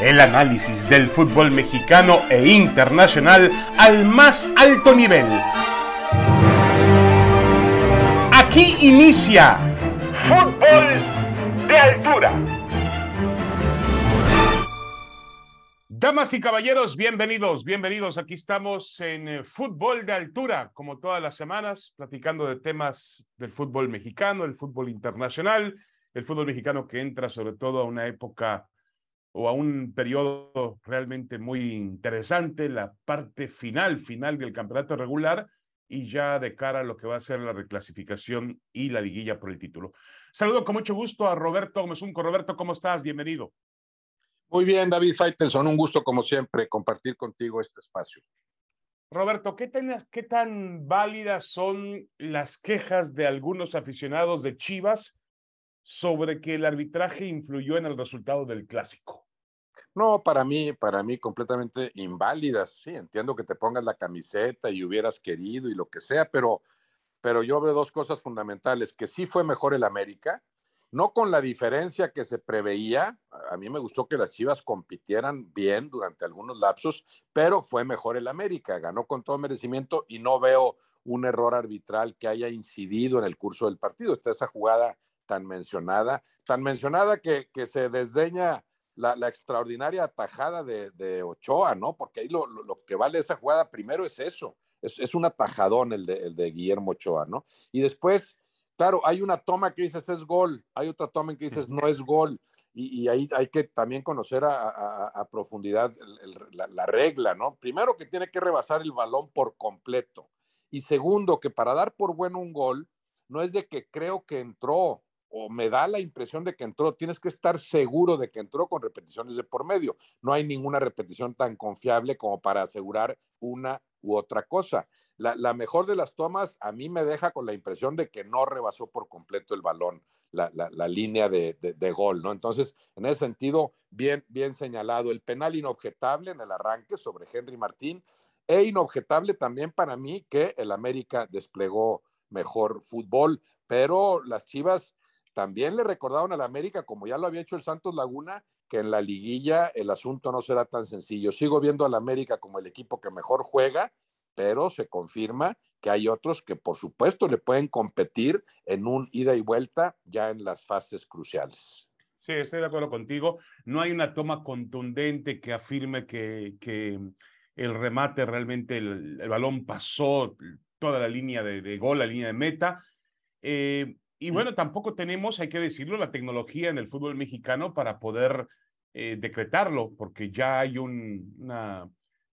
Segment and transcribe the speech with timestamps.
[0.00, 5.24] El análisis del fútbol mexicano e internacional al más alto nivel.
[8.30, 9.56] Aquí inicia
[10.28, 12.32] Fútbol de Altura.
[15.88, 18.18] Damas y caballeros, bienvenidos, bienvenidos.
[18.18, 23.50] Aquí estamos en eh, Fútbol de Altura, como todas las semanas, platicando de temas del
[23.50, 25.74] fútbol mexicano, el fútbol internacional,
[26.12, 28.66] el fútbol mexicano que entra sobre todo a una época
[29.38, 35.46] o a un periodo realmente muy interesante, la parte final, final del campeonato regular
[35.88, 39.38] y ya de cara a lo que va a ser la reclasificación y la liguilla
[39.38, 39.92] por el título.
[40.32, 42.22] Saludo con mucho gusto a Roberto Mesunco.
[42.22, 43.02] Roberto, ¿cómo estás?
[43.02, 43.52] Bienvenido.
[44.48, 48.22] Muy bien, David Faitelson, un gusto como siempre compartir contigo este espacio.
[49.10, 49.70] Roberto, ¿qué,
[50.10, 55.14] ¿qué tan válidas son las quejas de algunos aficionados de Chivas
[55.82, 59.25] sobre que el arbitraje influyó en el resultado del clásico?
[59.94, 62.80] No, para mí, para mí completamente inválidas.
[62.82, 66.62] Sí, entiendo que te pongas la camiseta y hubieras querido y lo que sea, pero,
[67.20, 70.42] pero yo veo dos cosas fundamentales, que sí fue mejor el América,
[70.92, 73.18] no con la diferencia que se preveía.
[73.50, 78.16] A mí me gustó que las Chivas compitieran bien durante algunos lapsos, pero fue mejor
[78.16, 83.18] el América, ganó con todo merecimiento y no veo un error arbitral que haya incidido
[83.18, 84.12] en el curso del partido.
[84.12, 88.64] Está esa jugada tan mencionada, tan mencionada que, que se desdeña
[88.96, 91.96] la, extraordinaria atajada de, Ochoa, ¿no?
[91.96, 92.46] Porque ahí lo,
[92.86, 96.92] que vale esa jugada primero es eso, es, un atajadón el de, el de Guillermo
[96.92, 97.44] Ochoa, ¿no?
[97.72, 98.36] Y después,
[98.76, 101.86] claro, hay una toma que dices es gol, hay otra toma en que dices no
[101.86, 102.40] es gol,
[102.72, 105.94] y, ahí hay que también conocer a, profundidad
[106.52, 107.56] la, la regla, ¿no?
[107.56, 110.30] Primero que tiene que rebasar el balón por completo,
[110.70, 112.88] y segundo que para dar por bueno un gol,
[113.28, 116.94] no es de que creo que entró, o me da la impresión de que entró,
[116.94, 119.96] tienes que estar seguro de que entró con repeticiones de por medio.
[120.22, 124.88] No hay ninguna repetición tan confiable como para asegurar una u otra cosa.
[125.18, 128.44] La, mejor de las tomas a mí me deja con la impresión de que no
[128.44, 132.32] rebasó por completo el balón, la, línea de, gol, ¿no?
[132.32, 135.10] Entonces, en ese sentido, bien, bien señalado.
[135.10, 138.04] El penal inobjetable en el arranque sobre Henry Martín
[138.46, 144.94] e inobjetable también para mí que el América desplegó mejor fútbol, pero las Chivas
[145.36, 148.78] también le recordaron a la América, como ya lo había hecho el Santos Laguna, que
[148.78, 151.30] en la liguilla el asunto no será tan sencillo.
[151.30, 153.92] Sigo viendo a la América como el equipo que mejor juega,
[154.34, 159.36] pero se confirma que hay otros que por supuesto le pueden competir en un ida
[159.36, 161.90] y vuelta ya en las fases cruciales.
[162.18, 163.38] Sí, estoy de acuerdo contigo.
[163.66, 166.98] No hay una toma contundente que afirme que, que
[167.56, 170.34] el remate realmente, el, balón pasó
[170.78, 172.82] toda la línea de, de, gol, la línea de meta.
[173.42, 177.98] Eh, y bueno, tampoco tenemos, hay que decirlo, la tecnología en el fútbol mexicano para
[177.98, 178.46] poder
[178.94, 181.86] eh, decretarlo, porque ya hay, una,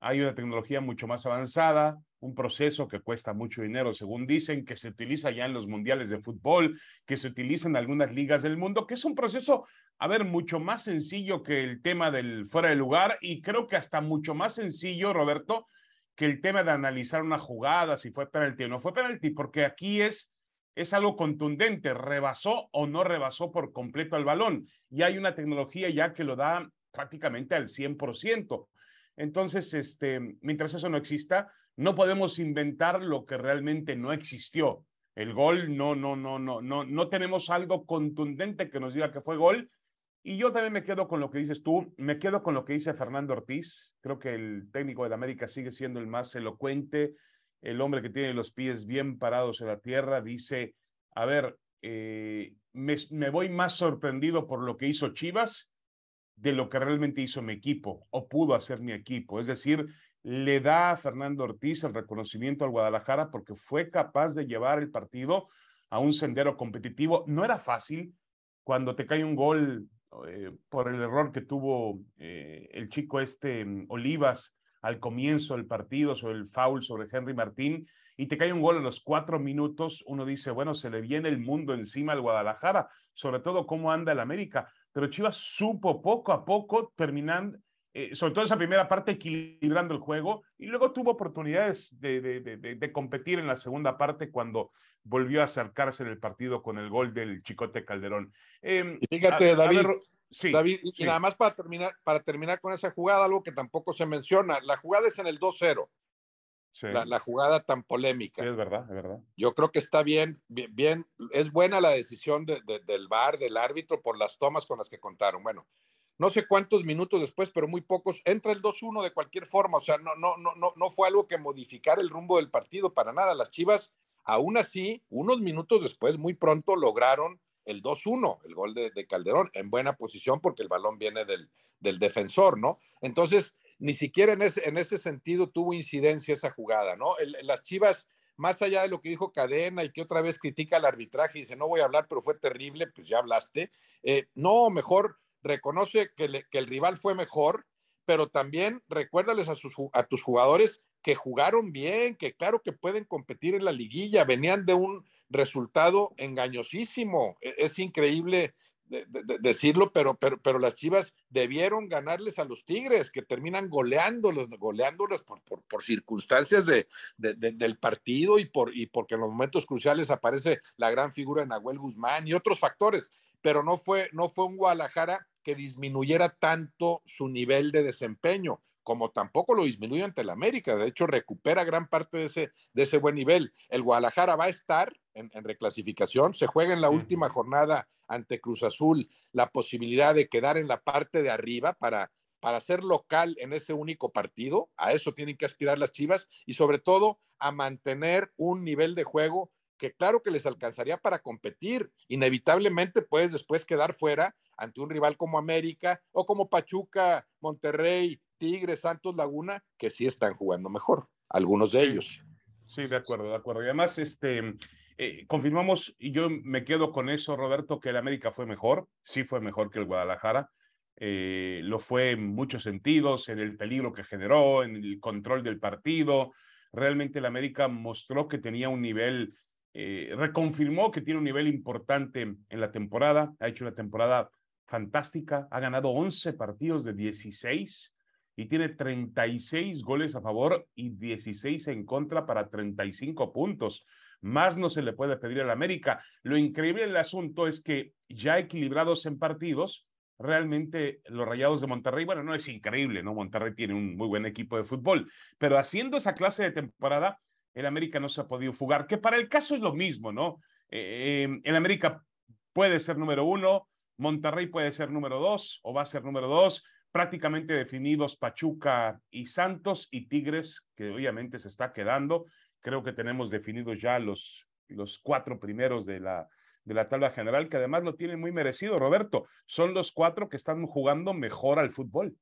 [0.00, 4.76] hay una tecnología mucho más avanzada, un proceso que cuesta mucho dinero, según dicen, que
[4.76, 8.56] se utiliza ya en los mundiales de fútbol, que se utiliza en algunas ligas del
[8.56, 9.66] mundo, que es un proceso,
[9.98, 13.76] a ver, mucho más sencillo que el tema del fuera de lugar y creo que
[13.76, 15.66] hasta mucho más sencillo, Roberto,
[16.14, 19.66] que el tema de analizar una jugada, si fue penalti o no fue penalti, porque
[19.66, 20.32] aquí es
[20.76, 24.68] es algo contundente, rebasó o no rebasó por completo el balón.
[24.90, 28.68] Y hay una tecnología ya que lo da prácticamente al 100%.
[29.16, 34.84] Entonces, este, mientras eso no exista, no podemos inventar lo que realmente no existió.
[35.14, 39.22] El gol, no, no, no, no, no, no tenemos algo contundente que nos diga que
[39.22, 39.70] fue gol.
[40.22, 42.74] Y yo también me quedo con lo que dices tú, me quedo con lo que
[42.74, 43.94] dice Fernando Ortiz.
[44.02, 47.14] Creo que el técnico de América sigue siendo el más elocuente,
[47.62, 50.74] el hombre que tiene los pies bien parados en la tierra, dice,
[51.14, 55.70] a ver, eh, me, voy más sorprendido por lo que hizo Chivas
[56.36, 59.40] de lo que realmente hizo mi equipo o pudo hacer mi equipo.
[59.40, 59.86] Es decir,
[60.22, 64.90] le da a Fernando Ortiz el reconocimiento al Guadalajara porque fue capaz de llevar el
[64.90, 65.48] partido
[65.88, 67.24] a un sendero competitivo.
[67.26, 68.14] No era fácil
[68.64, 69.88] cuando te cae un gol
[70.28, 74.55] eh, por el error que tuvo eh, el chico este mm, Olivas
[74.86, 78.78] al comienzo del partido sobre el foul sobre Henry Martín y te cae un gol
[78.78, 82.88] a los cuatro minutos, uno dice, bueno, se le viene el mundo encima al Guadalajara,
[83.12, 84.68] sobre todo cómo anda el América.
[84.92, 87.58] Pero Chivas supo poco a poco terminando,
[87.98, 92.92] eh, sobre todo esa primera parte, equilibrando el juego y luego tuvo oportunidades de, de,
[92.92, 94.70] competir en la segunda parte cuando
[95.02, 98.34] volvió a acercarse en el partido con el gol del Chicote Calderón.
[98.60, 99.86] Em, fíjate, David,
[100.52, 104.04] David, y nada más para terminar, para terminar con esa jugada, algo que tampoco se
[104.04, 105.88] menciona, la jugada es en el 2-0.
[106.82, 108.44] La, jugada tan polémica.
[108.44, 109.20] es verdad, es verdad.
[109.38, 114.18] Yo creo que está bien, bien, es buena la decisión del VAR, del árbitro, por
[114.18, 115.42] las tomas con las que contaron.
[115.42, 115.66] Bueno,
[116.18, 119.78] no sé cuántos minutos después, pero muy pocos, entra el 2-1 de cualquier forma.
[119.78, 122.94] O sea, no, no, no, no, no fue algo que modificara el rumbo del partido
[122.94, 123.34] para nada.
[123.34, 129.06] Las Chivas, aún así, unos minutos después, muy pronto lograron el 2-1, el gol de,
[129.06, 132.78] Calderón, en buena posición porque el balón viene del, del defensor, ¿no?
[133.00, 137.14] Entonces, ni siquiera en ese, en ese sentido tuvo incidencia esa jugada, ¿no?
[137.42, 140.84] las Chivas, más allá de lo que dijo Cadena y que otra vez critica el
[140.84, 143.70] arbitraje y dice, no voy a hablar, pero fue terrible, pues ya hablaste.
[144.02, 147.66] Eh, no, mejor reconoce que, el rival fue mejor,
[148.04, 149.74] pero también recuérdales a, sus,
[150.08, 154.74] tus jugadores que jugaron bien, que claro que pueden competir en la liguilla, venían de
[154.74, 157.36] un resultado engañosísimo.
[157.40, 158.54] E, es, increíble
[159.40, 165.42] decirlo, pero, pero, las Chivas debieron ganarles a los Tigres, que terminan goleándolos, goleándolos por,
[165.42, 170.60] por, por circunstancias de, del partido y, por, y porque en los momentos cruciales aparece
[170.76, 173.10] la gran figura de Nahuel Guzmán y otros factores,
[173.46, 179.12] pero no fue, no fue un Guadalajara que disminuyera tanto su nivel de desempeño como
[179.12, 180.74] tampoco lo disminuye ante el América.
[180.74, 183.52] De hecho, recupera gran parte de ese, de ese buen nivel.
[183.68, 188.64] El Guadalajara va a estar en, reclasificación, se juega en la última jornada ante Cruz
[188.64, 192.10] Azul la posibilidad de quedar en la parte de arriba para,
[192.40, 194.70] para ser local en ese único partido.
[194.76, 199.04] A eso tienen que aspirar las Chivas y sobre todo a mantener un nivel de
[199.04, 201.90] juego que claro que les alcanzaría para competir.
[202.08, 208.80] Inevitablemente puedes después quedar fuera ante un rival como América o como Pachuca, Monterrey, Tigres,
[208.80, 212.24] Santos, Laguna, que sí están jugando mejor, algunos de ellos.
[212.66, 213.62] Sí, de acuerdo, de acuerdo.
[213.62, 214.54] Y además, este,
[214.98, 219.24] eh, confirmamos, y yo me quedo con eso, Roberto, que el América fue mejor, sí
[219.24, 220.50] fue mejor que el Guadalajara.
[220.98, 225.58] Eh, lo fue en muchos sentidos, en el peligro que generó, en el control del
[225.58, 226.32] partido.
[226.72, 229.34] Realmente el América mostró que tenía un nivel,
[229.78, 234.30] eh, reconfirmó que tiene un nivel importante en la temporada, ha hecho una temporada
[234.66, 237.94] fantástica, ha ganado 11 partidos de 16
[238.36, 243.84] y tiene 36 goles a favor y 16 en contra para 35 puntos.
[244.22, 246.02] Más no se le puede pedir al América.
[246.22, 249.86] Lo increíble del asunto es que ya equilibrados en partidos,
[250.18, 253.12] realmente los Rayados de Monterrey, bueno, no es increíble, ¿no?
[253.12, 257.20] Monterrey tiene un muy buen equipo de fútbol, pero haciendo esa clase de temporada,
[257.56, 260.40] el América no se ha podido fugar, que para el caso es lo mismo, ¿no?
[260.68, 262.04] Eh, eh, el América
[262.52, 263.66] puede ser número uno,
[263.96, 266.62] Monterrey puede ser número dos o va a ser número dos,
[266.92, 272.26] prácticamente definidos Pachuca y Santos y Tigres, que obviamente se está quedando.
[272.60, 276.28] Creo que tenemos definidos ya los, los cuatro primeros de la,
[276.64, 279.26] de la tabla general, que además lo tienen muy merecido, Roberto.
[279.46, 282.14] Son los cuatro que están jugando mejor al fútbol.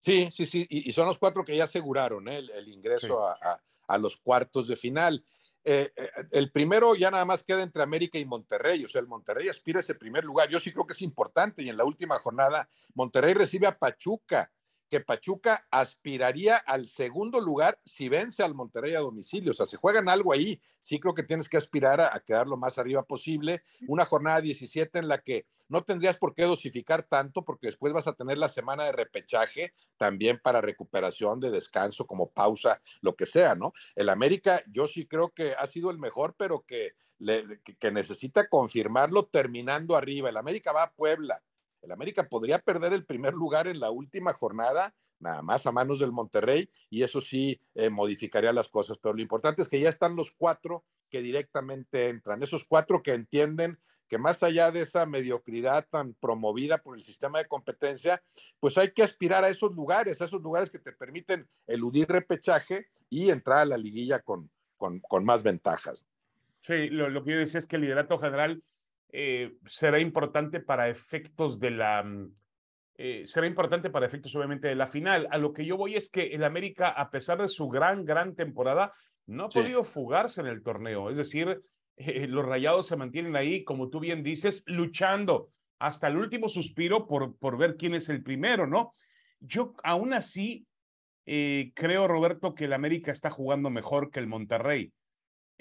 [0.00, 2.38] Sí, sí, sí, y, son los cuatro que ya aseguraron ¿eh?
[2.38, 3.60] el, ingreso a, a,
[3.98, 5.24] los cuartos de final.
[5.62, 9.06] Eh, eh, el primero ya nada más queda entre América y Monterrey, o sea, el
[9.06, 10.48] Monterrey aspira a ese primer lugar.
[10.48, 14.50] Yo sí creo que es importante y en la última jornada Monterrey recibe a Pachuca
[14.90, 19.52] que Pachuca aspiraría al segundo lugar si vence al Monterrey a domicilio.
[19.52, 20.60] O sea, se juegan algo ahí.
[20.82, 23.62] Sí creo que tienes que aspirar a, quedar lo más arriba posible.
[23.86, 28.08] Una jornada 17 en la que no tendrías por qué dosificar tanto porque después vas
[28.08, 33.26] a tener la semana de repechaje también para recuperación de descanso, como pausa, lo que
[33.26, 33.72] sea, ¿no?
[33.94, 36.94] El América yo sí creo que ha sido el mejor, pero que,
[37.78, 40.28] que necesita confirmarlo terminando arriba.
[40.28, 41.40] El América va a Puebla
[41.82, 45.98] el América podría perder el primer lugar en la última jornada, nada más a manos
[45.98, 48.98] del Monterrey, y eso sí eh, modificaría las cosas.
[48.98, 53.12] Pero lo importante es que ya están los cuatro que directamente entran, esos cuatro que
[53.12, 53.78] entienden
[54.10, 58.20] que más allá de esa mediocridad tan promovida por el sistema de competencia,
[58.58, 62.88] pues hay que aspirar a esos lugares, a esos lugares que te permiten eludir repechaje
[63.08, 66.04] y entrar a la liguilla con, con, más ventajas.
[66.54, 68.64] Sí, lo, lo, que yo decía es que el liderato general
[69.12, 72.02] eh, será importante para efectos de la...
[72.02, 72.34] Mm,
[73.02, 75.26] eh, será importante para efectos obviamente de la final.
[75.30, 78.34] A lo que yo voy es que el América, a pesar de su gran, gran
[78.34, 78.92] temporada,
[79.26, 81.10] no ha podido fugarse en el torneo.
[81.10, 81.62] Es decir,
[81.96, 87.06] eh, los rayados se mantienen ahí, como tú bien dices, luchando hasta el último suspiro
[87.06, 88.94] por, por ver quién es el primero, ¿no?
[89.40, 90.66] Yo aún así
[91.24, 94.92] creo, Roberto, que el América está jugando mejor que el Monterrey.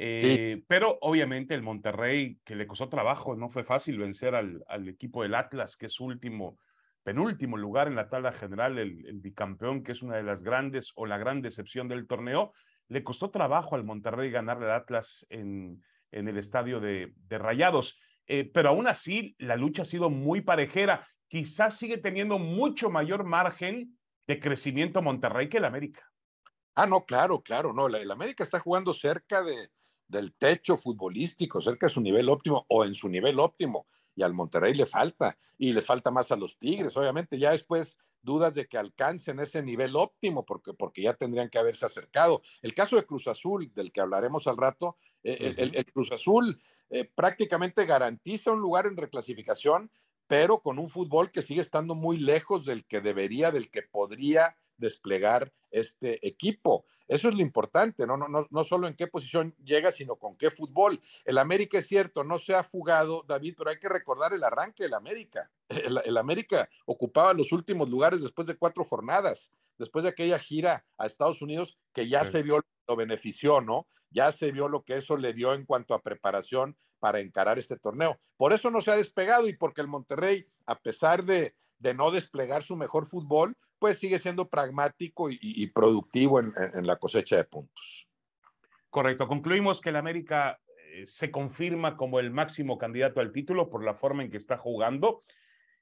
[0.02, 4.88] Eh, pero obviamente el Monterrey, que le costó trabajo, no fue fácil vencer al, al
[4.88, 6.58] equipo del Atlas, que es último,
[7.04, 10.94] penúltimo lugar en la tabla general, el, el, bicampeón, que es una de las grandes
[10.96, 12.54] o la gran decepción del torneo.
[12.88, 18.00] Le costó trabajo al Monterrey ganarle al Atlas en, en el estadio de, de Rayados.
[18.26, 21.06] Eh, pero aún así, la lucha ha sido muy parejera.
[21.28, 26.10] Quizás sigue teniendo mucho mayor margen de crecimiento Monterrey que el América.
[26.74, 27.88] Ah, no, claro, claro, no.
[27.88, 29.70] el América está jugando cerca de,
[30.10, 33.88] del techo futbolístico, cerca de su nivel óptimo o en su nivel óptimo.
[34.16, 37.96] y al Monterrey le falta, y les falta más a los Tigres, obviamente, ya después
[38.22, 42.42] dudas de que alcancen ese nivel óptimo, porque, porque ya tendrían que haberse acercado.
[42.62, 47.06] El caso de Cruz Azul, del que hablaremos al rato, eh, el, Cruz Azul eh,
[47.06, 49.90] prácticamente garantiza un lugar en reclasificación,
[50.28, 54.56] pero con un fútbol que sigue estando muy lejos del que debería, del que podría
[54.80, 56.86] desplegar este equipo.
[57.08, 58.18] Eso es lo importante, ¿no?
[58.18, 61.02] No, no, no solo en qué posición llega, sino con qué fútbol.
[61.26, 64.84] El América es cierto, no se ha fugado, David, pero hay que recordar el arranque
[64.84, 65.52] del América.
[65.70, 71.08] El, América ocupaba los últimos lugares después de cuatro jornadas, después de aquella gira a
[71.08, 73.88] Estados Unidos que ya se vio lo benefició, ¿no?
[74.12, 77.78] Ya se vio lo que eso le dio en cuanto a preparación para encarar este
[77.78, 78.20] torneo.
[78.38, 82.12] Por eso no se ha despegado y porque el Monterrey, a pesar de, de no
[82.12, 88.08] desplegar su mejor fútbol, pues sigue siendo pragmático y, productivo en, la cosecha de puntos.
[88.90, 89.28] Correcto.
[89.28, 90.60] Concluimos que el América
[90.92, 94.58] eh, se confirma como el máximo candidato al título por la forma en que está
[94.58, 95.24] jugando.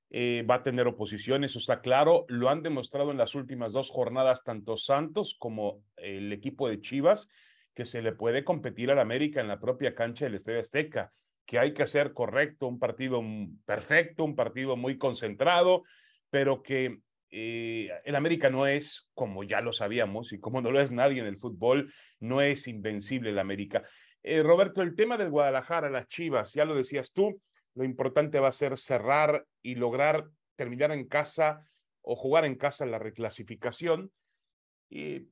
[0.10, 2.26] Eh, va a tener oposición, eso está claro.
[2.28, 7.28] Lo han demostrado en las últimas dos jornadas tanto Santos como el equipo de Chivas,
[7.74, 11.12] que se le puede competir al América en la propia cancha del Estadio Azteca,
[11.46, 13.22] que hay que hacer correcto, un partido
[13.66, 15.84] perfecto, un partido muy concentrado,
[16.30, 20.80] pero que eh, el América no es, como ya lo sabíamos, y como no lo
[20.80, 23.84] es nadie en el fútbol, no es invencible el América.
[24.24, 27.42] Eh, Roberto, el tema del Guadalajara, las Chivas, ya lo decías tú,
[27.76, 31.64] lo importante va a ser cerrar y lograr terminar en casa
[32.02, 34.12] o jugar en casa la reclasificación.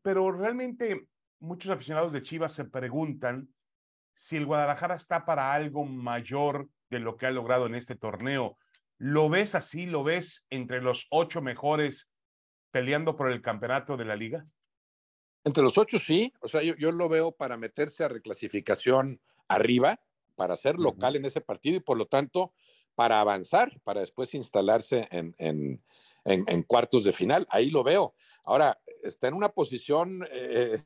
[0.02, 1.08] pero realmente
[1.40, 3.48] muchos aficionados de Chivas se preguntan
[4.16, 8.58] si el Guadalajara está para algo mayor de lo que ha logrado en este torneo.
[8.98, 9.86] ¿Lo ves así?
[9.86, 12.12] ¿Lo ves entre los ocho mejores
[12.72, 14.46] peleando por el campeonato de la liga?
[15.44, 20.00] Entre los ocho sí, o sea, yo, lo veo para meterse a reclasificación arriba,
[20.36, 22.54] para ser local en ese partido y por lo tanto
[22.96, 25.84] para avanzar, para después instalarse en, en,
[26.24, 27.46] en, cuartos de final.
[27.50, 28.16] Ahí lo veo.
[28.44, 30.80] Ahora, está en una posición eh,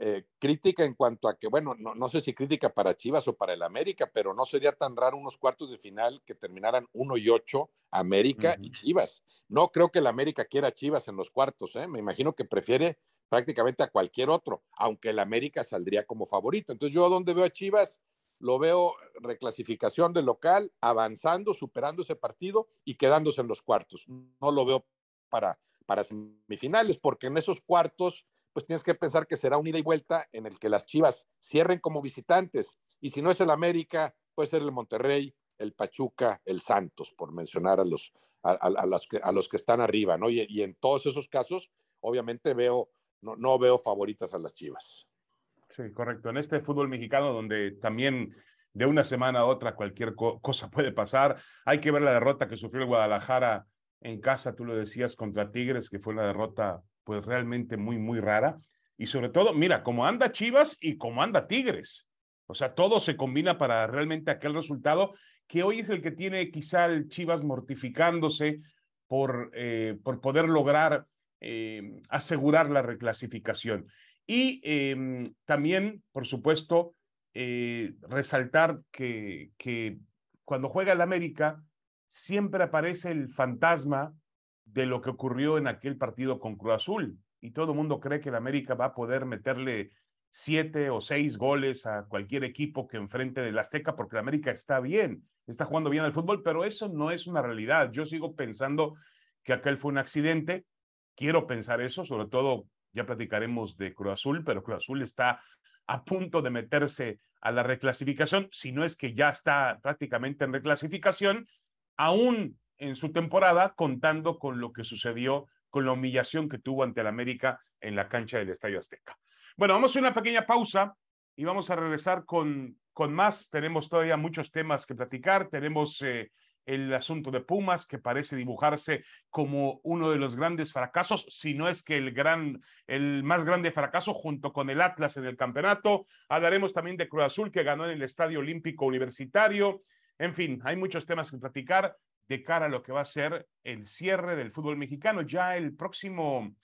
[0.00, 3.36] eh, crítica en cuanto a que, bueno, no, no, sé si crítica para Chivas o
[3.36, 7.16] para el América, pero no sería tan raro unos cuartos de final que terminaran 1
[7.16, 9.24] y 8 América y Chivas.
[9.48, 11.88] No creo que el América quiera Chivas en los cuartos, ¿eh?
[11.88, 16.72] me imagino que prefiere prácticamente a cualquier otro, aunque el América saldría como favorito.
[16.72, 18.00] Entonces yo donde veo a Chivas,
[18.38, 24.04] lo veo reclasificación de local, avanzando, superando ese partido y quedándose en los cuartos.
[24.06, 24.86] No lo veo
[25.28, 28.24] para, para semifinales, porque en esos cuartos
[28.58, 31.28] pues tienes que pensar que será un ida y vuelta en el que las Chivas
[31.40, 32.76] cierren como visitantes.
[33.00, 37.32] Y si no es el América, puede ser el Monterrey, el Pachuca, el Santos, por
[37.32, 38.12] mencionar a los,
[38.42, 38.84] a,
[39.32, 40.28] los, que, están arriba, ¿no?
[40.28, 45.08] Y, en todos esos casos, obviamente veo, no, no veo favoritas a las Chivas.
[45.70, 46.30] Sí, correcto.
[46.30, 48.34] En este fútbol mexicano, donde también
[48.72, 52.56] de una semana a otra cualquier cosa puede pasar, hay que ver la derrota que
[52.56, 53.68] sufrió el Guadalajara
[54.00, 58.20] en casa, tú lo decías, contra Tigres, que fue una derrota pues realmente muy, muy
[58.20, 58.58] rara.
[58.98, 62.06] Y sobre todo, mira, como anda Chivas y como anda Tigres.
[62.46, 65.14] O sea, todo se combina para realmente aquel resultado
[65.46, 68.60] que hoy es el que tiene quizá el Chivas mortificándose
[69.06, 71.06] por, eh, por poder lograr
[71.40, 73.86] eh, asegurar la reclasificación.
[74.26, 76.94] Y em, también, por supuesto,
[77.32, 79.96] eh, resaltar que, que
[80.44, 81.64] cuando juega el América,
[82.10, 84.12] siempre aparece el fantasma
[84.72, 87.18] de lo que ocurrió en aquel partido con Cruz Azul.
[87.40, 89.90] Y todo el mundo cree que el América va a poder meterle
[90.30, 94.80] siete o seis goles a cualquier equipo que enfrente del Azteca, porque el América está
[94.80, 97.90] bien, está jugando bien al fútbol, pero eso no es una realidad.
[97.92, 98.94] Yo sigo pensando
[99.42, 100.64] que aquel fue un accidente.
[101.16, 105.40] Quiero pensar eso, sobre todo ya platicaremos de Cruz Azul, pero Cruz Azul está
[105.86, 110.52] a punto de meterse a la reclasificación, si no es que ya está prácticamente en
[110.52, 111.46] reclasificación,
[111.96, 117.00] aún en su temporada, contando con lo que sucedió, con la humillación que tuvo ante
[117.00, 119.16] el América en la cancha del Estadio Azteca.
[119.56, 120.94] Bueno, vamos a una pequeña pausa
[121.36, 123.50] y vamos a regresar con, con más.
[123.50, 125.48] Tenemos todavía muchos temas que platicar.
[125.48, 126.30] Tenemos eh,
[126.68, 131.66] el asunto de Pumas, que parece dibujarse como uno de los grandes fracasos, si no
[131.68, 136.06] es que el, gran, el más grande fracaso junto con el Atlas en el campeonato.
[136.28, 139.82] Hablaremos también de Cruz Azul, que ganó en el Estadio Olímpico Universitario.
[140.18, 141.96] En fin, hay muchos temas que platicar
[142.28, 145.22] de cara a lo que va a ser el cierre del fútbol mexicano.
[145.22, 146.54] Ya el próximo,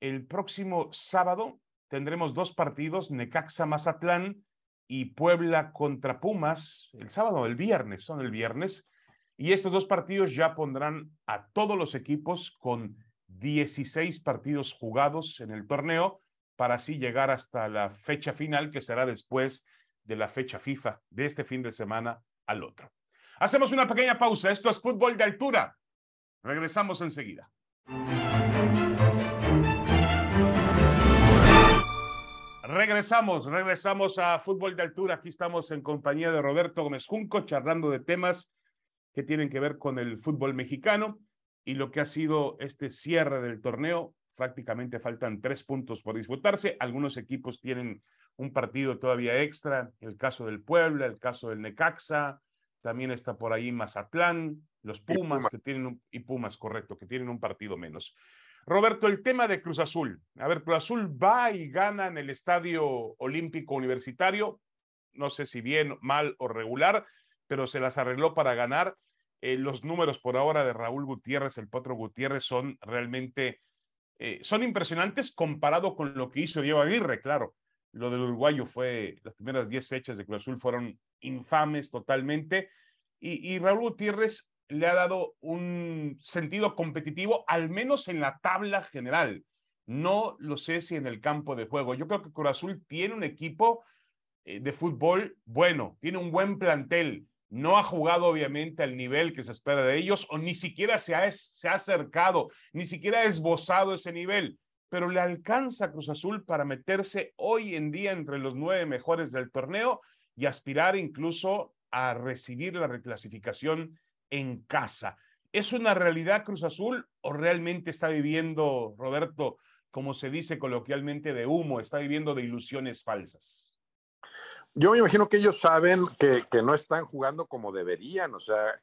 [0.00, 4.44] el próximo sábado tendremos dos partidos, Necaxa Mazatlán
[4.88, 8.88] y Puebla contra Pumas, el sábado, el viernes, son el viernes.
[9.36, 15.50] Y estos dos partidos ya pondrán a todos los equipos con 16 partidos jugados en
[15.50, 16.22] el torneo
[16.54, 19.66] para así llegar hasta la fecha final que será después
[20.04, 22.90] de la fecha FIFA de este fin de semana al otro.
[23.38, 24.50] Hacemos una pequeña pausa.
[24.50, 25.76] Esto es fútbol de altura.
[26.42, 27.50] Regresamos enseguida.
[32.62, 35.16] Regresamos, regresamos a fútbol de altura.
[35.16, 38.50] Aquí estamos en compañía de Roberto Gómez Junco, charlando de temas
[39.12, 41.18] que tienen que ver con el fútbol mexicano
[41.64, 44.14] y lo que ha sido este cierre del torneo.
[44.34, 46.76] Prácticamente faltan tres puntos por disputarse.
[46.80, 48.02] Algunos equipos tienen
[48.36, 49.90] un partido todavía extra.
[50.00, 52.40] El caso del Puebla, el caso del Necaxa.
[52.80, 57.28] También está por ahí Mazatlán, los Pumas, que tienen un, y Pumas, correcto, que tienen
[57.28, 58.14] un partido menos.
[58.66, 60.20] Roberto, el tema de Cruz Azul.
[60.38, 62.84] A ver, Cruz Azul va y gana en el Estadio
[63.18, 64.60] Olímpico Universitario.
[65.12, 67.06] No sé si bien, mal o regular,
[67.46, 68.96] pero se las arregló para ganar.
[69.40, 73.60] Eh, los números por ahora de Raúl Gutiérrez, el Potro Gutiérrez, son realmente,
[74.18, 77.54] eh, son impresionantes comparado con lo que hizo Diego Aguirre, claro.
[77.96, 82.68] Lo del uruguayo fue, las primeras 10 fechas de Cruz fueron infames totalmente.
[83.18, 89.42] Y, Raúl Gutiérrez le ha dado un sentido competitivo, al menos en la tabla general.
[89.86, 91.94] No lo sé si en el campo de juego.
[91.94, 93.82] Yo creo que Cruz tiene un equipo
[94.44, 97.26] eh, de fútbol bueno, tiene un buen plantel.
[97.48, 101.14] No ha jugado obviamente al nivel que se espera de ellos o ni siquiera se
[101.14, 104.58] ha, se ha acercado, ni siquiera ha esbozado ese nivel,
[104.88, 109.32] pero le alcanza a Cruz Azul para meterse hoy en día entre los nueve mejores
[109.32, 110.00] del torneo
[110.34, 113.98] y aspirar incluso a recibir la reclasificación
[114.30, 115.16] en casa.
[115.52, 119.58] ¿Es una realidad Cruz Azul o realmente está viviendo, Roberto,
[119.90, 123.80] como se dice coloquialmente, de humo, está viviendo de ilusiones falsas?
[124.74, 128.78] Yo me imagino que ellos saben que, que no están jugando como deberían, o sea,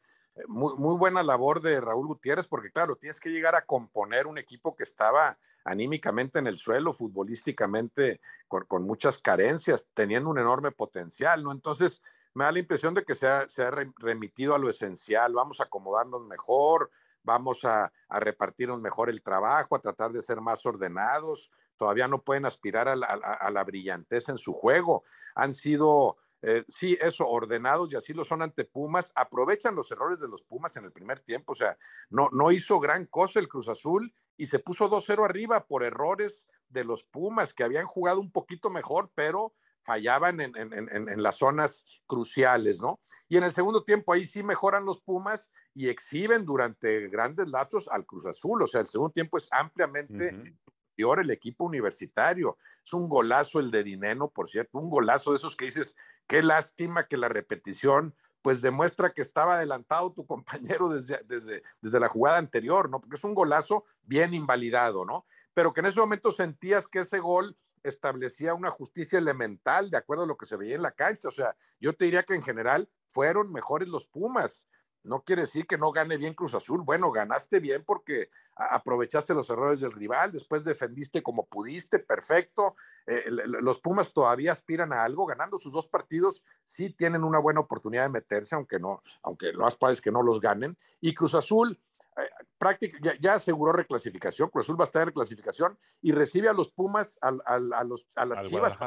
[0.48, 4.38] muy, muy, buena labor de Raúl Gutiérrez, porque claro, tienes que llegar a componer un
[4.38, 11.44] equipo que estaba anímicamente en el suelo, futbolísticamente con, muchas carencias, teniendo un enorme potencial,
[11.44, 11.52] ¿no?
[11.52, 12.02] Entonces,
[12.34, 15.60] me da la impresión de que se ha, se ha remitido a lo esencial, vamos
[15.60, 16.90] a acomodarnos mejor,
[17.24, 22.22] vamos a, a, repartirnos mejor el trabajo, a tratar de ser más ordenados, todavía no
[22.22, 25.04] pueden aspirar a la, a, a la brillantez en su juego,
[25.36, 30.20] han sido, eh, sí, eso, ordenados y así lo son ante Pumas, aprovechan los errores
[30.20, 31.78] de los Pumas en el primer tiempo, o sea,
[32.10, 36.46] no, no hizo gran cosa el Cruz Azul y se puso 2-0 arriba por errores
[36.68, 39.54] de los Pumas que habían jugado un poquito mejor, pero
[39.84, 43.00] fallaban en, en, en, en, las zonas cruciales, ¿no?
[43.30, 47.88] Y en el segundo tiempo ahí sí mejoran los Pumas y exhiben durante grandes lapsos
[47.88, 50.58] al Cruz Azul, o sea, el segundo tiempo es ampliamente uh -huh.
[50.66, 52.58] superior el equipo universitario.
[52.86, 55.96] Es un golazo el de Dineno, por cierto, un golazo de esos que dices,
[56.28, 62.00] qué lástima que la repetición pues demuestra que estaba adelantado tu compañero desde, desde, desde
[62.00, 63.00] la jugada anterior, ¿no?
[63.00, 65.26] Porque es un golazo bien invalidado, ¿no?
[65.54, 70.24] Pero que en ese momento sentías que ese gol establecía una justicia elemental de acuerdo
[70.24, 71.28] a lo que se veía en la cancha.
[71.28, 74.68] O sea, yo te diría que en general fueron mejores los Pumas.
[75.04, 76.82] No quiere decir que no gane bien Cruz Azul.
[76.82, 82.76] Bueno, ganaste bien porque aprovechaste los errores del rival, después defendiste como pudiste, perfecto.
[83.06, 87.60] Eh, los Pumas todavía aspiran a algo, ganando sus dos partidos, sí tienen una buena
[87.60, 90.78] oportunidad de meterse, aunque no, aunque lo más probable es que no los ganen.
[91.02, 91.80] Y Cruz Azul,
[92.18, 92.22] eh,
[92.58, 96.54] práctica, ya, ya, aseguró reclasificación, Cruz Azul va a estar en reclasificación y recibe a
[96.54, 98.78] los Pumas, a, a, a los, a las Al Chivas,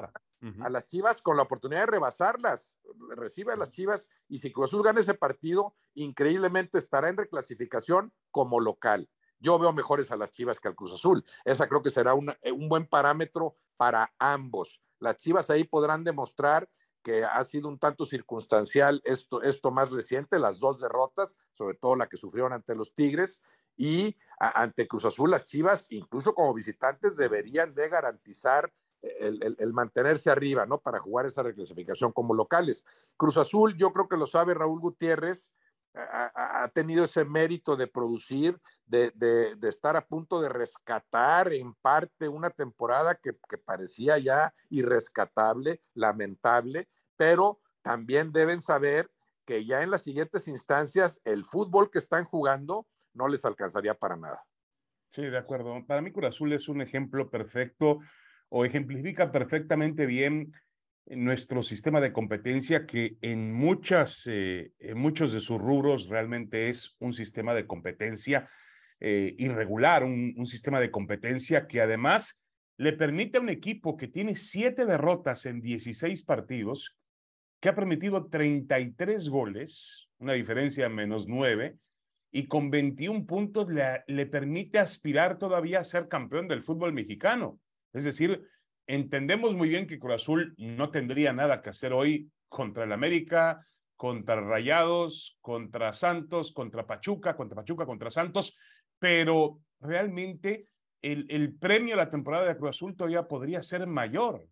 [0.43, 0.67] uh -huh.
[0.67, 2.79] a las Chivas con la oportunidad de rebasarlas,
[3.11, 8.13] recibe a las Chivas y si Cruz Azul gana ese partido, increíblemente estará en reclasificación
[8.31, 9.09] como local.
[9.39, 11.25] Yo veo mejores a las Chivas que al Cruz Azul.
[11.45, 14.81] Esa creo que será una, un buen parámetro para ambos.
[14.99, 16.69] Las Chivas ahí podrán demostrar
[17.03, 21.95] que ha sido un tanto circunstancial esto, esto más reciente, las dos derrotas, sobre todo
[21.95, 23.41] la que sufrieron ante los Tigres,
[23.77, 28.73] y ante Cruz Azul, las Chivas, incluso como visitantes, deberían de garantizar
[29.21, 30.79] el, mantenerse arriba, ¿no?
[30.79, 32.85] Para jugar esa reclasificación como locales.
[33.17, 35.53] Cruz Azul, yo creo que lo sabe Raúl Gutiérrez,
[35.95, 42.51] ha, tenido ese mérito de producir, de, estar a punto de rescatar en parte una
[42.51, 49.11] temporada que, que parecía ya irrescatable, lamentable, pero también deben saber
[49.47, 54.17] que ya en las siguientes instancias el fútbol que están jugando no les alcanzaría para
[54.17, 54.45] nada.
[55.11, 55.83] Sí, de acuerdo.
[55.87, 58.01] Para mí Cruz Azul es un ejemplo perfecto
[58.49, 60.53] o ejemplifica perfectamente bien
[61.07, 67.13] nuestro sistema de competencia que en muchas, eh, muchos de sus rubros realmente es un
[67.13, 68.49] sistema de competencia
[68.99, 72.41] eh, irregular, un, un, sistema de competencia que además
[72.77, 76.97] le permite a un equipo que tiene siete derrotas en 16 partidos,
[77.61, 81.77] que ha permitido 33 goles, una diferencia de menos nueve,
[82.33, 87.61] y con 21 puntos le, le permite aspirar todavía a ser campeón del fútbol mexicano.
[87.97, 88.47] Es decir,
[88.87, 93.67] entendemos muy bien que Cruz Azul no tendría nada que hacer hoy contra el América,
[93.97, 98.55] contra Rayados, contra Santos, contra Pachuca, contra Pachuca, contra Santos,
[98.99, 100.69] pero realmente
[101.01, 104.47] el, el premio a la temporada de Cruz Azul todavía podría ser mayor.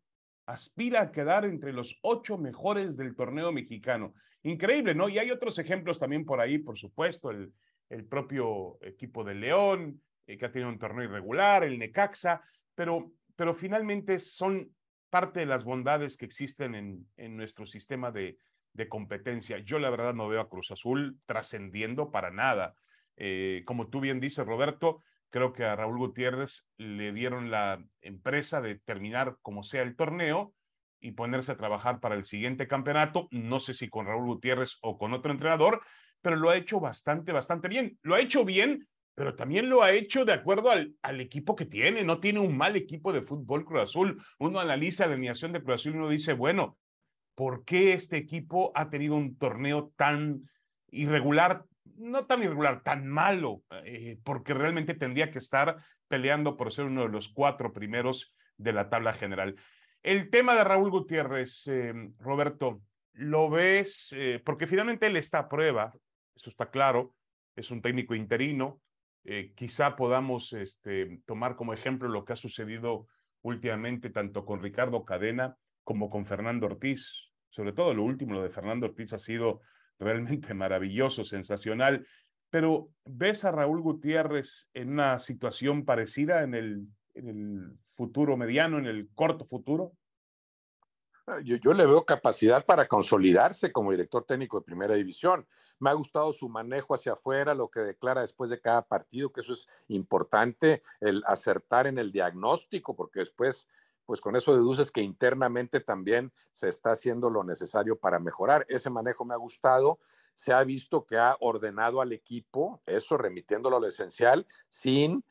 [0.47, 4.15] Aspira a quedar entre los ocho mejores del torneo mexicano.
[4.43, 5.11] Increíble, ¿no?
[5.11, 7.53] Y hay otros ejemplos también por ahí, por supuesto, el,
[7.91, 12.43] el propio equipo de León, eh, que ha tenido un torneo irregular, el Necaxa,
[12.75, 14.75] pero, pero finalmente son
[15.11, 18.39] parte de las bondades que existen en, en nuestro sistema de,
[18.73, 19.59] de competencia.
[19.59, 22.75] Yo la verdad no veo a Cruz Azul trascendiendo para nada.
[23.17, 28.61] Eh, como tú bien dices, Roberto, creo que a Raúl Gutiérrez le dieron la empresa
[28.61, 30.55] de terminar como sea el torneo
[31.01, 33.29] y ponerse a trabajar para el siguiente campeonato.
[33.31, 35.83] No sé si con Raúl Gutiérrez o con otro entrenador,
[36.23, 37.99] pero lo ha hecho bastante, bastante bien.
[38.03, 41.67] Lo ha hecho bien, pero también lo ha hecho de acuerdo al, al equipo que
[41.67, 42.03] tiene.
[42.03, 44.23] No tiene un mal equipo de fútbol Cruz Azul.
[44.39, 46.79] Uno analiza la alineación de Cruz Azul y uno dice, bueno,
[47.35, 50.49] ¿por qué este equipo ha tenido un torneo tan
[50.91, 51.65] irregular?
[51.97, 55.77] No tan irregular, tan malo, eh, porque realmente tendría que estar
[56.09, 59.57] peleando por ser uno de los cuatro primeros de la tabla general.
[60.03, 64.15] El tema de Raúl Gutiérrez, eh, Roberto, ¿lo ves?
[64.17, 65.93] Eh, porque finalmente él está a prueba,
[66.35, 67.15] eso está claro,
[67.57, 68.81] es un técnico interino.
[69.25, 73.09] Eh, quizá podamos este, tomar como ejemplo lo que ha sucedido
[73.43, 77.11] últimamente tanto con Ricardo Cadena como con Fernando Ortiz.
[77.49, 79.61] Sobre todo lo último, lo de Fernando Ortiz ha sido
[79.99, 82.07] realmente maravilloso, sensacional.
[82.51, 88.79] Pero ¿ves a Raúl Gutiérrez en una situación parecida en el, en el futuro mediano,
[88.79, 89.93] en el corto futuro?
[91.27, 95.47] Ah, yo, le veo capacidad para consolidarse como director técnico de primera división.
[95.79, 99.41] Me ha gustado su manejo hacia afuera, lo que declara después de cada partido, que
[99.41, 103.67] eso es importante, el acertar en el diagnóstico, porque después,
[104.05, 108.67] pues con eso deduces que internamente también se está haciendo lo necesario para mejorar.
[108.69, 110.01] Ese manejo me ha gustado.
[110.35, 115.25] Se ha visto que ha ordenado al equipo, eso remitiéndolo a lo esencial, sin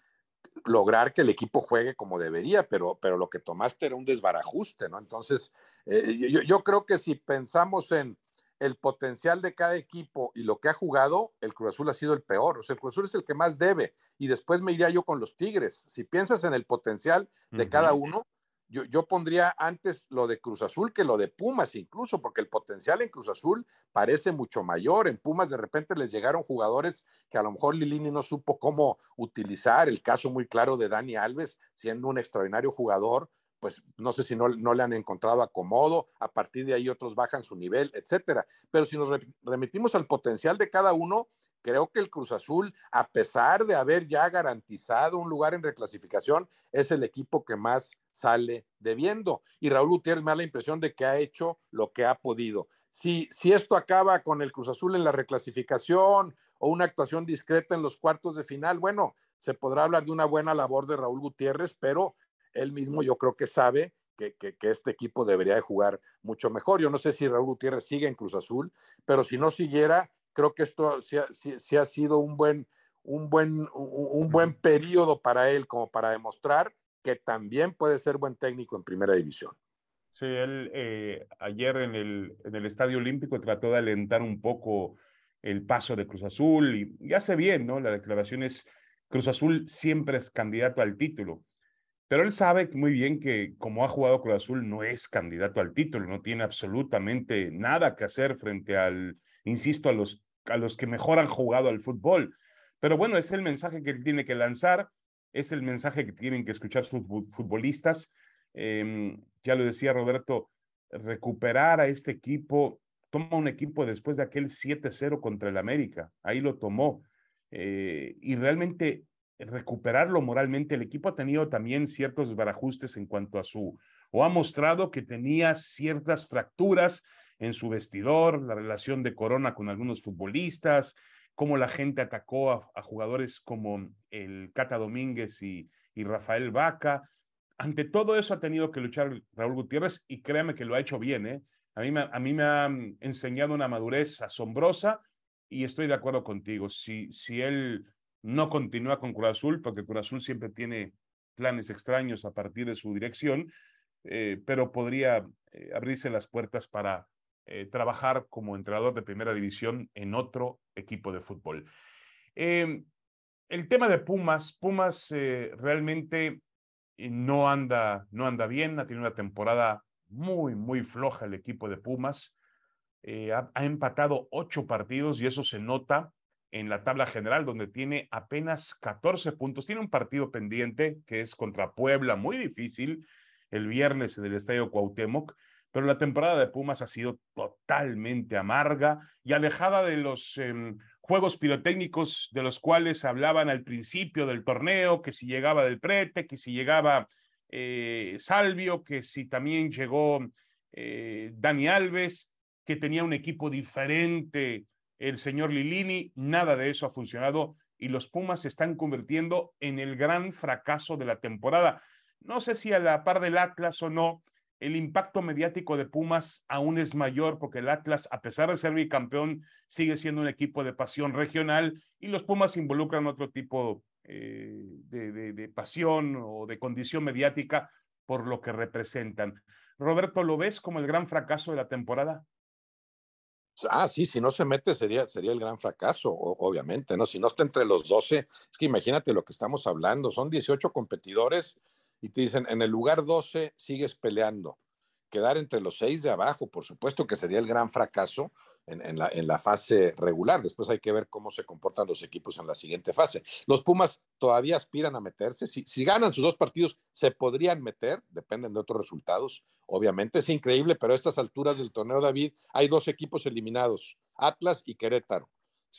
[0.65, 4.89] lograr que el equipo juegue como debería, pero, pero lo que tomaste era un desbarajuste,
[4.89, 4.97] ¿no?
[4.97, 5.51] Entonces,
[5.85, 8.17] eh, yo, yo, creo que si pensamos en
[8.59, 12.13] el potencial de cada equipo y lo que ha jugado, el Cruz Azul ha sido
[12.13, 12.59] el peor.
[12.59, 13.93] O sea, el Cruz Azul es el que más debe.
[14.17, 15.83] Y después me iría yo con los Tigres.
[15.87, 17.69] Si piensas en el potencial de uh -huh.
[17.69, 18.25] cada uno,
[18.69, 22.47] yo, yo, pondría antes lo de Cruz Azul que lo de Pumas incluso, porque el
[22.47, 25.07] potencial en Cruz Azul parece mucho mayor.
[25.07, 28.97] En Pumas de repente les llegaron jugadores que a lo mejor Lilini no supo cómo
[29.17, 29.89] utilizar.
[29.89, 33.29] El caso muy claro de Dani Alves, siendo un extraordinario jugador,
[33.63, 37.15] pues no sé si no, no, le han encontrado acomodo, a partir de ahí otros
[37.15, 38.45] bajan su nivel, etcétera.
[38.71, 39.07] Pero si nos
[39.41, 41.29] remitimos al potencial de cada uno,
[41.61, 46.49] creo que el Cruz Azul, a pesar de haber ya garantizado un lugar en reclasificación,
[46.73, 49.43] es el equipo que más sale debiendo.
[49.61, 52.67] Y Raúl Gutiérrez me da la impresión de que ha hecho lo que ha podido.
[52.89, 57.75] Si, si esto acaba con el Cruz Azul en la reclasificación o una actuación discreta
[57.75, 61.19] en los cuartos de final, bueno, se podrá hablar de una buena labor de Raúl
[61.19, 62.15] Gutiérrez, pero
[62.53, 66.49] él mismo yo creo que sabe que, que, que, este equipo debería de jugar mucho
[66.49, 66.81] mejor.
[66.81, 68.71] Yo no sé si Raúl Gutiérrez sigue en Cruz Azul,
[69.05, 72.67] pero si no siguiera, creo que esto sí ha, sí, sí ha sido un buen,
[73.03, 78.35] un, buen, un buen periodo para él como para demostrar que también puede ser buen
[78.35, 79.51] técnico en primera división.
[80.13, 84.95] Sí, él eh, ayer en el, en el Estadio Olímpico trató de alentar un poco
[85.41, 87.79] el paso de Cruz Azul y, y hace bien, ¿no?
[87.79, 88.65] La declaración es,
[89.09, 91.43] Cruz Azul siempre es candidato al título
[92.13, 95.73] pero él sabe muy bien que como ha jugado Cruz Azul no es candidato al
[95.73, 100.85] título, no tiene absolutamente nada que hacer frente al, insisto, a los, a los que
[100.85, 102.37] mejor han jugado al fútbol.
[102.79, 104.89] Pero bueno, es el mensaje que él tiene que lanzar,
[105.31, 108.11] es el mensaje que tienen que escuchar sus futbolistas.
[108.53, 110.51] Eh, ya lo decía Roberto,
[110.91, 116.41] recuperar a este equipo, toma un equipo después de aquel 7-0 contra el América, ahí
[116.41, 117.01] lo tomó.
[117.49, 119.01] Eh, y realmente
[119.45, 120.75] recuperarlo moralmente.
[120.75, 123.77] El equipo ha tenido también ciertos barajustes en cuanto a su,
[124.11, 127.03] o ha mostrado que tenía ciertas fracturas
[127.39, 130.95] en su vestidor, la relación de Corona con algunos futbolistas,
[131.35, 137.09] cómo la gente atacó a, jugadores como el Cata Domínguez y, y, Rafael Vaca.
[137.57, 140.99] Ante todo eso ha tenido que luchar Raúl Gutiérrez y créame que lo ha hecho
[140.99, 141.27] bien.
[141.27, 141.41] ¿eh?
[141.75, 142.65] A, mí me, a mí me ha
[142.99, 145.01] enseñado una madurez asombrosa
[145.49, 146.69] y estoy de acuerdo contigo.
[146.69, 147.85] Si, si él
[148.23, 150.93] no continúa con Cruz Azul, porque Cruz Azul siempre tiene
[151.35, 153.51] planes extraños a partir de su dirección,
[154.05, 157.07] eh, pero podría eh, abrirse las puertas para
[157.45, 161.65] eh, trabajar como entrenador de primera división en otro equipo de fútbol.
[162.35, 166.41] El tema de Pumas, Pumas realmente
[166.97, 171.77] no anda, no anda bien, ha tenido una temporada muy, muy floja el equipo de
[171.77, 172.35] Pumas.
[173.05, 176.11] ha, empatado ocho partidos y eso se nota
[176.53, 179.65] en la tabla general, donde tiene apenas 14 puntos.
[179.65, 183.07] Tiene un partido pendiente que es contra Puebla, muy difícil,
[183.49, 185.35] el viernes en el Estadio Cuauhtémoc,
[185.71, 191.37] pero la temporada de Pumas ha sido totalmente amarga y alejada de los em, juegos
[191.37, 196.37] pirotécnicos de los cuales hablaban al principio del torneo, que si llegaba del prete, que
[196.37, 197.09] si llegaba
[197.49, 200.23] eh, Salvio, que si también llegó
[200.71, 202.29] eh, Dani Alves,
[202.63, 204.67] que tenía un equipo diferente
[205.03, 209.77] el señor Lilini, nada de eso ha funcionado y los Pumas se están convirtiendo en
[209.79, 211.83] el gran fracaso de la temporada.
[212.21, 214.23] No sé si a la par del Atlas o no,
[214.61, 218.73] el impacto mediático de Pumas aún es mayor porque el Atlas, a pesar de ser
[218.73, 224.55] bicampeón, sigue siendo un equipo de pasión regional y los Pumas involucran otro tipo eh,
[224.87, 227.69] de, de, pasión o de condición mediática
[228.05, 229.33] por lo que representan.
[229.77, 232.23] Roberto, ¿lo ves como el gran fracaso de la temporada?
[233.69, 237.05] Ah, sí, si no se mete sería, sería el gran fracaso, obviamente, ¿no?
[237.05, 240.71] Si no está entre los 12, es que imagínate lo que estamos hablando, son 18
[240.73, 241.59] competidores
[242.01, 244.57] y te dicen, en el lugar 12 sigues peleando.
[245.13, 248.31] Quedar entre los seis de abajo, por supuesto que sería el gran fracaso
[248.65, 250.41] en, la, en la fase regular.
[250.41, 253.21] Después hay que ver cómo se comportan los equipos en la siguiente fase.
[253.45, 255.45] Los Pumas todavía aspiran a meterse.
[255.45, 259.43] Si, si ganan sus dos partidos, se podrían meter, dependen de otros resultados.
[259.67, 264.63] Obviamente es increíble, pero a estas alturas del torneo, David, hay dos equipos eliminados, Atlas
[264.65, 265.29] y Querétaro.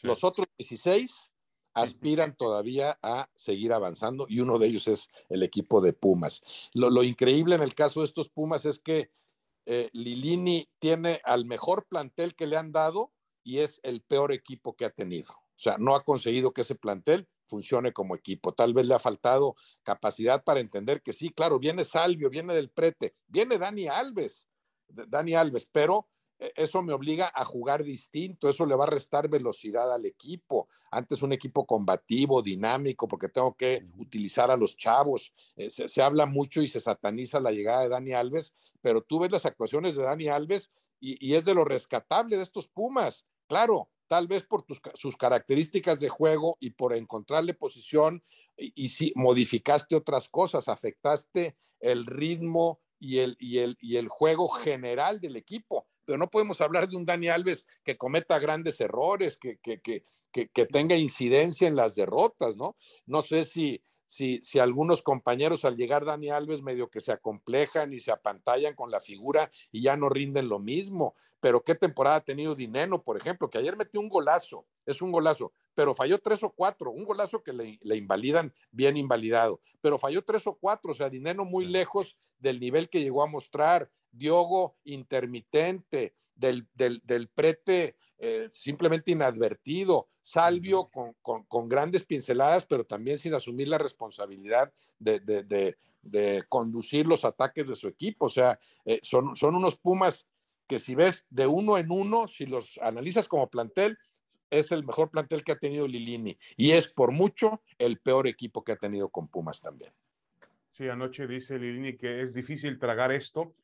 [0.03, 1.33] Los otros 16
[1.75, 6.43] aspiran todavía a seguir avanzando y uno de ellos es el equipo de Pumas.
[6.73, 9.11] Lo, increíble en el caso de estos Pumas es que
[9.67, 14.77] eh, Lilini tiene al mejor plantel que le han dado y es el peor equipo
[14.77, 15.33] que ha tenido.
[15.33, 18.53] O sea, no ha conseguido que ese plantel funcione como equipo.
[18.53, 22.71] Tal vez le ha faltado capacidad para entender que sí, claro, viene Salvio, viene del
[22.71, 24.49] prete, viene Dani Alves,
[24.89, 29.93] Dani Alves, pero eso me obliga a jugar distinto, eso le va a restar velocidad
[29.93, 30.69] al equipo.
[30.91, 35.33] Antes un equipo combativo, dinámico, porque tengo que utilizar a los chavos.
[35.57, 39.33] Eh, se, habla mucho y se sataniza la llegada de Dani Alves, pero tú ves
[39.33, 40.71] las actuaciones de Dani Alves
[41.01, 43.25] y, y es de lo rescatable de estos Pumas.
[43.47, 48.23] Claro, tal vez por sus características de juego y por encontrarle posición,
[48.57, 54.49] y, si modificaste otras cosas, afectaste el ritmo y el, y, el, y el juego
[54.49, 55.87] general del equipo.
[56.05, 60.05] Pero no podemos hablar de un Dani Alves que cometa grandes errores, que, que, que,
[60.33, 62.77] que tenga incidencia en las derrotas, ¿no?
[63.07, 67.93] No sé si, si, si algunos compañeros al llegar Dani Alves medio que se acomplejan
[67.93, 71.15] y se apantallan con la figura y ya no rinden lo mismo.
[71.41, 75.13] Pero qué temporada ha tenido Dineno, por ejemplo, que ayer metió un golazo, es un
[75.13, 79.99] golazo, pero falló tres o cuatro, un golazo que le, le invalidan bien invalidado, pero
[79.99, 83.91] falló tres o cuatro, o sea, Dineno muy lejos del nivel que llegó a mostrar,
[84.17, 92.87] Diogo intermitente, del, del, del prete eh, simplemente inadvertido, Salvio con, con, grandes pinceladas, pero
[92.87, 98.27] también sin asumir la responsabilidad de, de, de, conducir los ataques de su equipo.
[98.27, 100.27] O sea, eh, son, son unos Pumas
[100.67, 103.99] que si ves de uno en uno, si los analizas como plantel,
[104.49, 108.65] es el mejor plantel que ha tenido Lilini y es por mucho el peor equipo
[108.65, 109.93] que ha tenido con Pumas también.
[110.71, 113.55] Sí, anoche dice Lilini que es difícil tragar esto,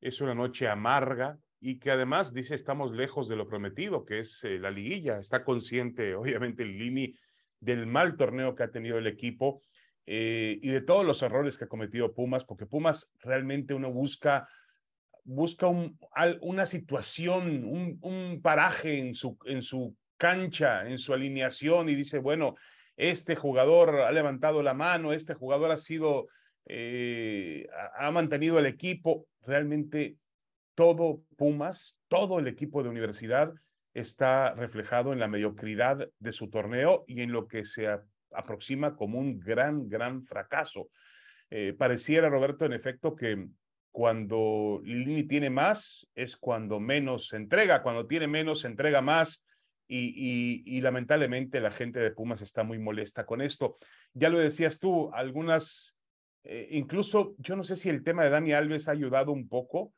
[0.00, 4.44] es una noche amarga, y que además dice estamos lejos de lo prometido, que es
[4.44, 5.18] eh, la liguilla.
[5.18, 7.14] Está consciente, obviamente, el Lini
[7.60, 9.62] del mal torneo que ha tenido el equipo
[10.06, 14.48] eh, y de todos los errores que ha cometido Pumas, porque Pumas realmente uno busca,
[15.24, 15.98] busca un,
[16.40, 22.20] una situación, un, un, paraje en su, en su cancha, en su alineación y dice,
[22.20, 22.54] bueno,
[22.96, 26.28] este jugador ha levantado la mano, este jugador ha sido,
[26.68, 29.26] eh, ha mantenido el equipo.
[29.42, 30.16] Realmente
[30.74, 33.52] todo Pumas, todo el equipo de universidad
[33.94, 37.88] está reflejado en la mediocridad de su torneo y en lo que se
[38.32, 40.90] aproxima como un gran, gran fracaso.
[41.50, 43.48] Eh, pareciera, Roberto, en efecto, que
[43.90, 49.44] cuando Lini tiene más es cuando menos entrega, cuando tiene menos entrega más
[49.88, 53.78] y, lamentablemente la gente de Pumas está muy molesta con esto.
[54.12, 55.96] Ya lo decías tú, algunas,
[56.50, 59.92] eh, incluso yo no sé si el tema de Dani Alves ha ayudado un poco,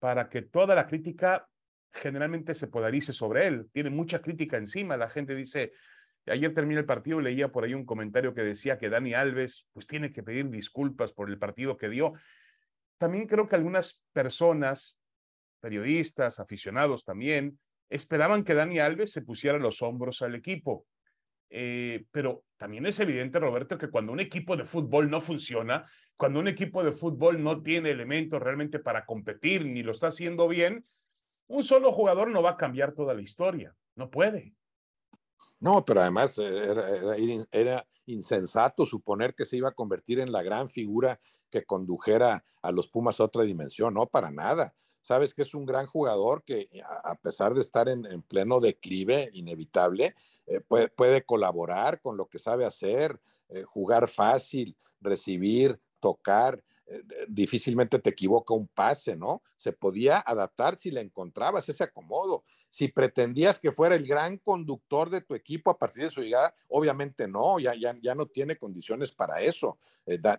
[0.00, 1.48] para que toda la crítica
[1.92, 3.68] generalmente se polarice sobre él.
[3.72, 4.96] Tiene mucha crítica encima.
[4.96, 5.72] La gente dice,
[6.26, 9.86] ayer terminé el partido leía por ahí un comentario que decía que Dani Alves pues
[9.86, 12.14] tiene que pedir disculpas por el partido que dio.
[12.98, 14.98] También creo que algunas personas,
[15.60, 20.84] periodistas, aficionados también, esperaban que Dani Alves se pusiera los hombros al equipo.
[21.54, 25.86] Eh, pero también es evidente, Roberto, que cuando un equipo de fútbol no funciona,
[26.16, 30.48] cuando un equipo de fútbol no tiene elementos realmente para competir ni lo está haciendo
[30.48, 30.86] bien,
[31.48, 34.54] Un solo jugador no va a cambiar toda la historia, no puede.
[35.60, 40.70] No, pero además eh, era, insensato suponer que se iba a convertir en la gran
[40.70, 44.74] figura que condujera a los Pumas a otra dimensión, no, para nada.
[45.02, 46.68] Sabes que es un gran jugador que
[47.04, 50.14] a pesar de estar en, pleno declive inevitable,
[50.46, 57.98] eh, puede, colaborar con lo que sabe hacer, eh, jugar fácil, recibir, tocar, eh, difícilmente
[57.98, 59.42] te equivoca un pase, ¿no?
[59.56, 62.44] Se podía adaptar si le encontrabas ese acomodo.
[62.68, 66.54] Si pretendías que fuera el gran conductor de tu equipo a partir de su llegada,
[66.68, 69.78] obviamente no, ya, ya, ya no tiene condiciones para eso.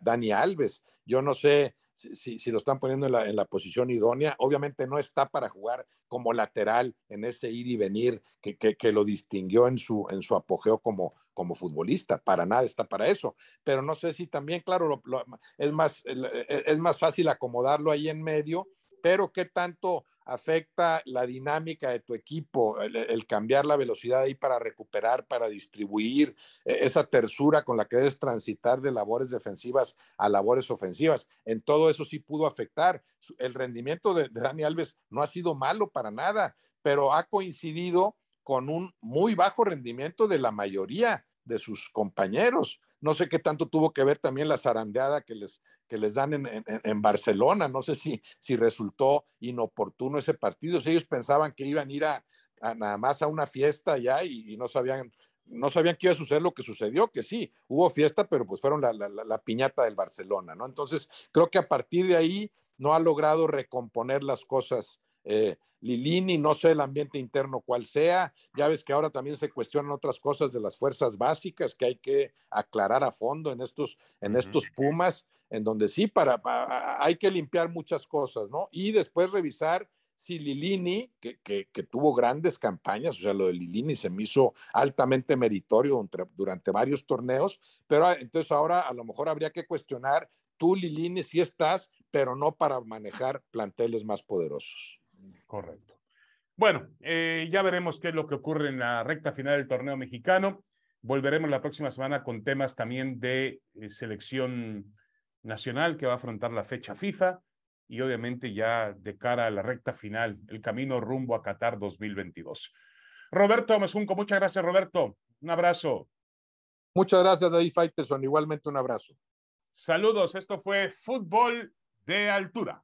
[0.01, 3.89] Dani Alves, yo no sé si, si, lo están poniendo en la, en la, posición
[3.89, 8.91] idónea, obviamente no está para jugar como lateral en ese ir y venir que, que,
[8.91, 13.35] lo distinguió en su, en su apogeo como, como futbolista, para nada está para eso,
[13.63, 15.01] pero no sé si también, claro,
[15.57, 18.67] es, más, e, es más fácil acomodarlo ahí en medio,
[19.01, 24.59] pero qué tanto afecta la dinámica de tu equipo, el, cambiar la velocidad ahí para
[24.59, 30.29] recuperar, para distribuir, e, esa tersura con la que debes transitar de labores defensivas a
[30.29, 31.27] labores ofensivas.
[31.45, 33.03] En todo eso sí pudo afectar.
[33.37, 38.17] El rendimiento de, de Dani Alves no ha sido malo para nada, pero ha coincidido
[38.43, 42.79] con un muy bajo rendimiento de la mayoría de sus compañeros.
[43.03, 46.33] No sé qué tanto tuvo que ver también la zarandeada que les, que les dan
[46.33, 47.67] en, Barcelona.
[47.67, 50.79] No sé si, si resultó inoportuno ese partido.
[50.79, 52.23] Si ellos pensaban que iban a ir a,
[52.77, 55.11] nada más a una fiesta ya y, no sabían
[55.45, 58.61] no sabían qué iba a suceder lo que sucedió, que sí, hubo fiesta, pero pues
[58.61, 60.65] fueron la, la, piñata del Barcelona, ¿no?
[60.65, 66.37] Entonces, creo que a partir de ahí no ha logrado recomponer las cosas eh, Lilini,
[66.37, 68.33] no sé el ambiente interno cuál sea.
[68.55, 71.95] Ya ves que ahora también se cuestionan otras cosas de las fuerzas básicas que hay
[71.95, 76.41] que aclarar a fondo en estos, en estos Pumas, en donde sí, para,
[76.99, 78.69] hay que limpiar muchas cosas, ¿no?
[78.71, 83.95] Y después revisar si Lilini, que, que, tuvo grandes campañas, o sea, lo de Lilini
[83.95, 89.03] se me hizo altamente meritorio durante, durante varios torneos, pero ah, entonces ahora a lo
[89.03, 95.02] mejor habría que cuestionar, tú Lilini sí estás, pero no para manejar planteles más poderosos.
[95.53, 95.99] Correcto.
[96.55, 99.95] Bueno, eh, ya veremos qué es lo que ocurre en la recta final del torneo
[99.95, 100.65] mexicano.
[101.03, 104.95] Volveremos la próxima semana con temas también de eh, selección
[105.43, 107.39] nacional que va a afrontar la fecha FIFA
[107.87, 112.73] y obviamente ya de cara a la recta final, el camino rumbo a Qatar 2022.
[113.29, 115.17] Roberto Mesunco, muchas gracias Roberto.
[115.41, 116.09] Un abrazo.
[116.95, 119.13] Muchas gracias David Faitelson, igualmente un abrazo.
[119.71, 121.71] Saludos, esto fue Fútbol
[122.07, 122.83] de Altura.